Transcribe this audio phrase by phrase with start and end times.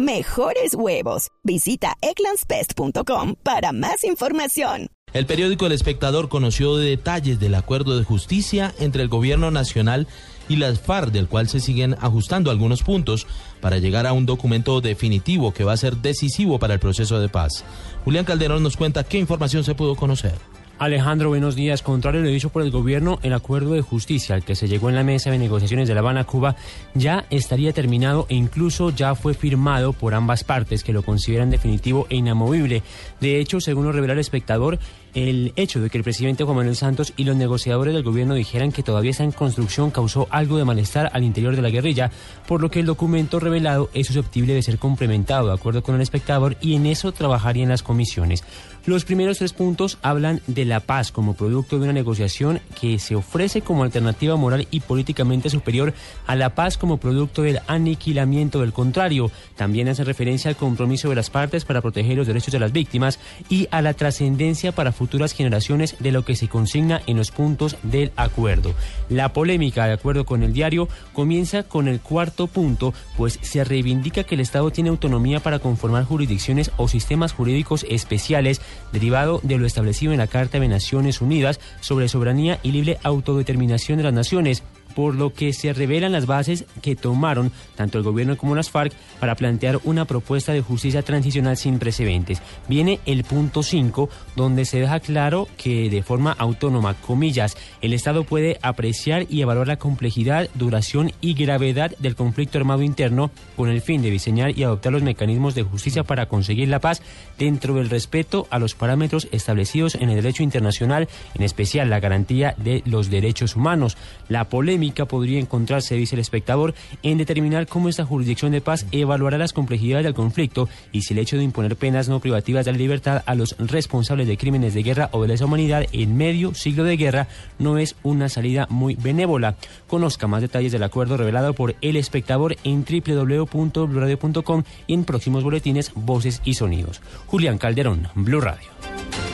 [0.00, 1.28] mejores huevos.
[1.44, 4.88] Visita eclanspest.com para más información.
[5.12, 10.06] El periódico El Espectador conoció detalles del acuerdo de justicia entre el gobierno nacional
[10.48, 13.26] y las FARC, del cual se siguen ajustando algunos puntos
[13.60, 17.28] para llegar a un documento definitivo que va a ser decisivo para el proceso de
[17.28, 17.64] paz.
[18.04, 20.34] Julián Calderón nos cuenta qué información se pudo conocer.
[20.80, 21.82] Alejandro, buenos días.
[21.82, 24.88] Contrario a lo dicho por el gobierno, el acuerdo de justicia al que se llegó
[24.88, 26.56] en la mesa de negociaciones de La Habana, Cuba,
[26.94, 32.06] ya estaría terminado e incluso ya fue firmado por ambas partes que lo consideran definitivo
[32.08, 32.82] e inamovible.
[33.20, 34.78] De hecho, según lo revela el espectador,
[35.12, 38.72] el hecho de que el presidente Juan Manuel Santos y los negociadores del gobierno dijeran
[38.72, 42.10] que todavía está en construcción causó algo de malestar al interior de la guerrilla,
[42.46, 46.00] por lo que el documento revelado es susceptible de ser complementado de acuerdo con el
[46.00, 48.44] espectador y en eso trabajarían las comisiones.
[48.86, 53.14] Los primeros tres puntos hablan de la paz como producto de una negociación que se
[53.14, 55.92] ofrece como alternativa moral y políticamente superior
[56.26, 59.30] a la paz como producto del aniquilamiento del contrario.
[59.54, 63.18] También hace referencia al compromiso de las partes para proteger los derechos de las víctimas
[63.50, 67.76] y a la trascendencia para futuras generaciones de lo que se consigna en los puntos
[67.82, 68.74] del acuerdo.
[69.10, 74.24] La polémica, de acuerdo con el diario, comienza con el cuarto punto, pues se reivindica
[74.24, 79.66] que el Estado tiene autonomía para conformar jurisdicciones o sistemas jurídicos especiales derivado de lo
[79.66, 84.62] establecido en la Carta de Naciones Unidas sobre soberanía y libre autodeterminación de las naciones
[84.94, 88.92] por lo que se revelan las bases que tomaron tanto el gobierno como las FARC
[89.18, 92.42] para plantear una propuesta de justicia transicional sin precedentes.
[92.68, 98.24] Viene el punto 5, donde se deja claro que de forma autónoma, comillas, el Estado
[98.24, 103.80] puede apreciar y evaluar la complejidad, duración y gravedad del conflicto armado interno con el
[103.80, 107.02] fin de diseñar y adoptar los mecanismos de justicia para conseguir la paz
[107.38, 112.54] dentro del respeto a los parámetros establecidos en el derecho internacional, en especial la garantía
[112.58, 113.96] de los derechos humanos.
[114.28, 119.38] La polémica podría encontrarse, dice el espectador, en determinar cómo esta jurisdicción de paz evaluará
[119.38, 122.78] las complejidades del conflicto y si el hecho de imponer penas no privativas de la
[122.78, 126.84] libertad a los responsables de crímenes de guerra o de lesa humanidad en medio siglo
[126.84, 127.28] de guerra
[127.58, 129.56] no es una salida muy benévola.
[129.86, 135.92] Conozca más detalles del acuerdo revelado por el espectador en www.bluradio.com y en próximos boletines
[135.94, 137.00] Voces y Sonidos.
[137.26, 138.68] Julián Calderón, Blue Radio.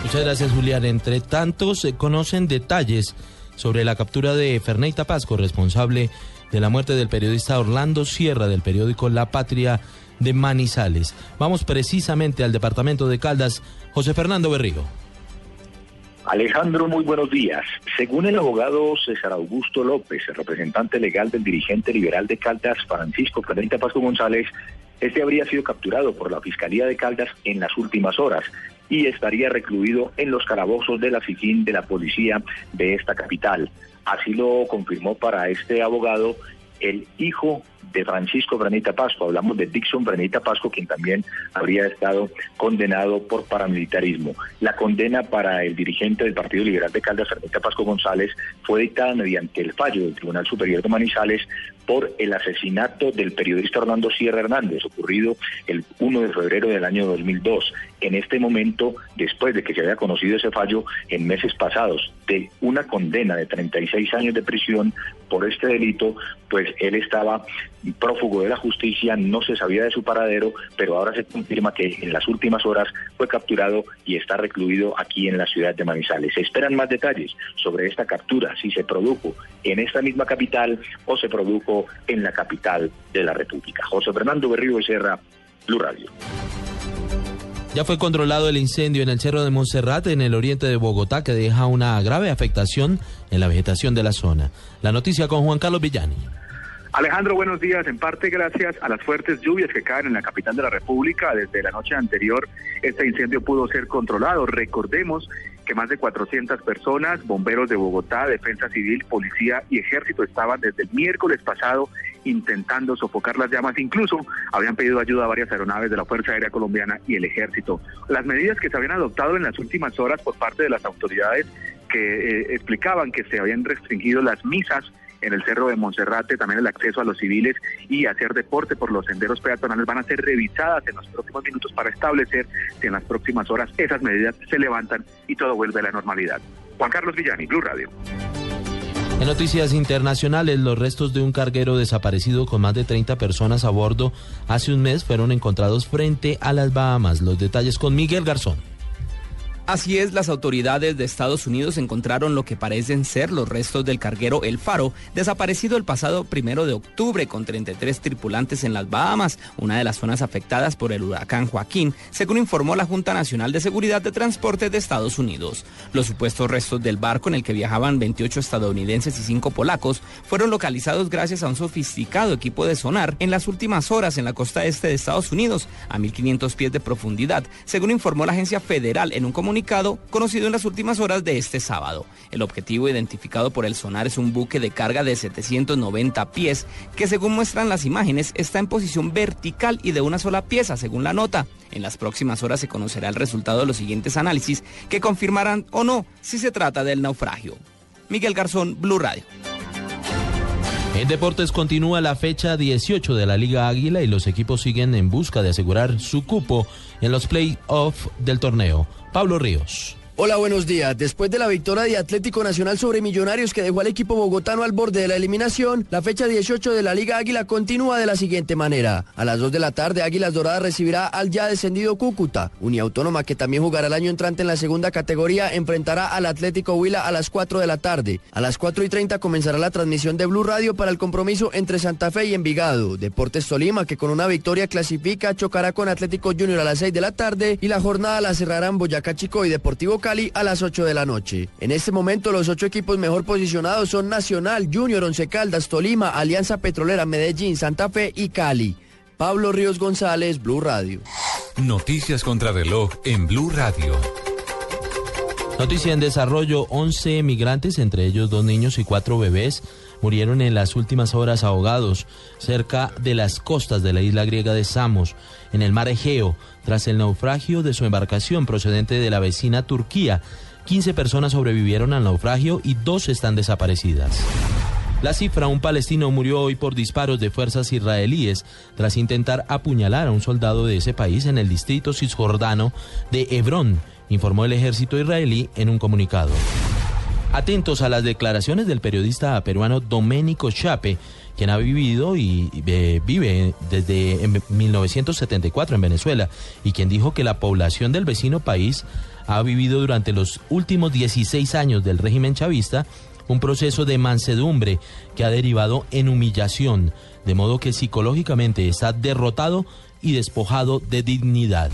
[0.03, 0.85] Muchas gracias, Julián.
[0.85, 3.15] Entre tanto, se conocen detalles
[3.57, 6.11] sobre la captura de Ferney Tapasco, responsable
[6.53, 9.81] de la muerte del periodista Orlando Sierra del periódico La Patria
[10.21, 11.15] de Manizales.
[11.39, 13.63] Vamos precisamente al departamento de Caldas.
[13.93, 14.85] José Fernando Berrigo.
[16.27, 17.65] Alejandro, muy buenos días.
[17.97, 23.43] Según el abogado César Augusto López, el representante legal del dirigente liberal de Caldas, Francisco
[23.43, 24.47] Ferney Tapasco González,
[25.01, 28.45] este habría sido capturado por la Fiscalía de Caldas en las últimas horas
[28.89, 31.21] y estaría recluido en los calabozos de la
[31.65, 32.43] de la policía
[32.73, 33.71] de esta capital.
[34.05, 36.37] Así lo confirmó para este abogado
[36.81, 39.27] el hijo de Francisco Branita Pasco.
[39.27, 41.25] Hablamos de Dixon Branita Pasco, quien también
[41.55, 44.35] habría estado condenado por paramilitarismo.
[44.61, 48.31] La condena para el dirigente del Partido Liberal de Caldas, Branita Pasco González,
[48.63, 51.49] fue dictada mediante el fallo del Tribunal Superior de Manizales
[51.87, 55.37] por el asesinato del periodista Orlando Sierra Hernández, ocurrido
[55.67, 57.73] el 1 de febrero del año 2002.
[58.01, 62.51] En este momento, después de que se había conocido ese fallo en meses pasados, de
[62.61, 64.93] una condena de 36 años de prisión
[65.29, 66.17] por este delito,
[66.51, 67.45] pues él estaba
[67.93, 71.99] prófugo de la justicia, no se sabía de su paradero, pero ahora se confirma que
[72.01, 76.35] en las últimas horas fue capturado y está recluido aquí en la ciudad de Manizales.
[76.35, 81.17] Se esperan más detalles sobre esta captura, si se produjo en esta misma capital o
[81.17, 83.85] se produjo en la capital de la República.
[83.87, 85.19] José Fernando Berrío Serra,
[85.67, 86.11] Blue Radio.
[87.77, 91.23] Ya fue controlado el incendio en el Cerro de Montserrat, en el oriente de Bogotá,
[91.23, 93.01] que deja una grave afectación
[93.31, 94.51] en la vegetación de la zona.
[94.81, 96.17] La noticia con Juan Carlos Villani.
[96.97, 97.87] Alejandro, buenos días.
[97.89, 101.35] En parte gracias a las fuertes lluvias que caen en la capital de la República
[101.35, 102.49] desde la noche anterior,
[102.81, 104.47] este incendio pudo ser controlado.
[104.47, 105.29] Recordemos
[105.67, 110.85] que más de 400 personas, bomberos de Bogotá, defensa civil, policía y ejército estaban desde
[110.85, 111.91] el miércoles pasado
[112.25, 113.79] intentando sofocar las llamas.
[113.79, 117.79] Incluso habían pedido ayuda a varias aeronaves de la Fuerza Aérea Colombiana y el ejército.
[118.09, 121.47] Las medidas que se habían adoptado en las últimas horas por parte de las autoridades
[121.91, 124.91] que eh, explicaban que se habían restringido las misas
[125.21, 127.57] en el Cerro de Monserrate, también el acceso a los civiles
[127.89, 131.73] y hacer deporte por los senderos peatonales van a ser revisadas en los próximos minutos
[131.73, 132.47] para establecer
[132.81, 136.41] si en las próximas horas esas medidas se levantan y todo vuelve a la normalidad.
[136.79, 137.91] Juan Carlos Villani, Blue Radio.
[139.19, 143.71] En noticias internacionales, los restos de un carguero desaparecido con más de 30 personas a
[143.71, 144.13] bordo
[144.47, 147.23] hace un mes fueron encontrados frente a las Bahamas.
[147.23, 148.76] Los detalles con Miguel Garzón.
[149.67, 153.99] Así es, las autoridades de Estados Unidos encontraron lo que parecen ser los restos del
[153.99, 159.41] carguero El Faro, desaparecido el pasado primero de octubre con 33 tripulantes en las Bahamas,
[159.57, 163.61] una de las zonas afectadas por el huracán Joaquín, según informó la Junta Nacional de
[163.61, 165.65] Seguridad de Transporte de Estados Unidos.
[165.93, 170.51] Los supuestos restos del barco en el que viajaban 28 estadounidenses y 5 polacos fueron
[170.51, 174.65] localizados gracias a un sofisticado equipo de sonar en las últimas horas en la costa
[174.65, 179.25] este de Estados Unidos, a 1.500 pies de profundidad, según informó la agencia federal en
[179.25, 182.07] un comunicado conocido en las últimas horas de este sábado.
[182.31, 186.67] El objetivo identificado por el sonar es un buque de carga de 790 pies
[186.97, 191.05] que según muestran las imágenes está en posición vertical y de una sola pieza según
[191.05, 191.47] la nota.
[191.71, 195.85] En las próximas horas se conocerá el resultado de los siguientes análisis que confirmarán o
[195.85, 197.57] no si se trata del naufragio.
[198.09, 199.25] Miguel Garzón, Blue Radio.
[200.97, 205.11] En deportes continúa la fecha 18 de la Liga Águila y los equipos siguen en
[205.11, 206.67] busca de asegurar su cupo
[207.03, 208.87] en los play-off del torneo.
[209.13, 209.95] Pablo Ríos.
[210.19, 210.97] Hola, buenos días.
[210.97, 214.73] Después de la victoria de Atlético Nacional sobre Millonarios que dejó al equipo bogotano al
[214.73, 218.57] borde de la eliminación, la fecha 18 de la Liga Águila continúa de la siguiente
[218.57, 219.05] manera.
[219.15, 222.51] A las 2 de la tarde, Águilas Doradas recibirá al ya descendido Cúcuta.
[222.63, 227.07] Uniautónoma, que también jugará el año entrante en la segunda categoría, enfrentará al Atlético Huila
[227.07, 228.19] a las 4 de la tarde.
[228.33, 231.79] A las 4 y 30 comenzará la transmisión de Blue Radio para el compromiso entre
[231.79, 232.97] Santa Fe y Envigado.
[232.97, 237.01] Deportes Tolima, que con una victoria clasifica, chocará con Atlético Junior a las 6 de
[237.03, 240.85] la tarde y la jornada la cerrarán Boyacá Chico y Deportivo Cali a las 8
[240.85, 241.49] de la noche.
[241.59, 246.59] En este momento los ocho equipos mejor posicionados son Nacional, Junior, Once Caldas, Tolima, Alianza
[246.59, 248.77] Petrolera, Medellín, Santa Fe y Cali.
[249.17, 251.01] Pablo Ríos González, Blue Radio.
[251.57, 253.97] Noticias contra reloj en Blue Radio.
[255.59, 259.65] Noticia en desarrollo, 11 migrantes, entre ellos dos niños y cuatro bebés,
[260.03, 262.07] murieron en las últimas horas ahogados
[262.39, 265.15] cerca de las costas de la isla griega de Samos,
[265.53, 270.23] en el mar Egeo, tras el naufragio de su embarcación procedente de la vecina Turquía.
[270.67, 274.21] 15 personas sobrevivieron al naufragio y dos están desaparecidas.
[275.03, 278.45] La cifra, un palestino murió hoy por disparos de fuerzas israelíes
[278.77, 282.73] tras intentar apuñalar a un soldado de ese país en el distrito cisjordano
[283.11, 283.79] de Hebrón,
[284.09, 286.31] informó el ejército israelí en un comunicado.
[287.37, 290.97] Atentos a las declaraciones del periodista peruano Domenico Chape,
[291.37, 296.31] quien ha vivido y eh, vive desde 1974 en Venezuela
[296.65, 298.87] y quien dijo que la población del vecino país
[299.27, 302.87] ha vivido durante los últimos 16 años del régimen chavista
[303.29, 304.79] un proceso de mansedumbre
[305.15, 306.95] que ha derivado en humillación,
[307.27, 309.67] de modo que psicológicamente está derrotado
[310.01, 311.71] y despojado de dignidad.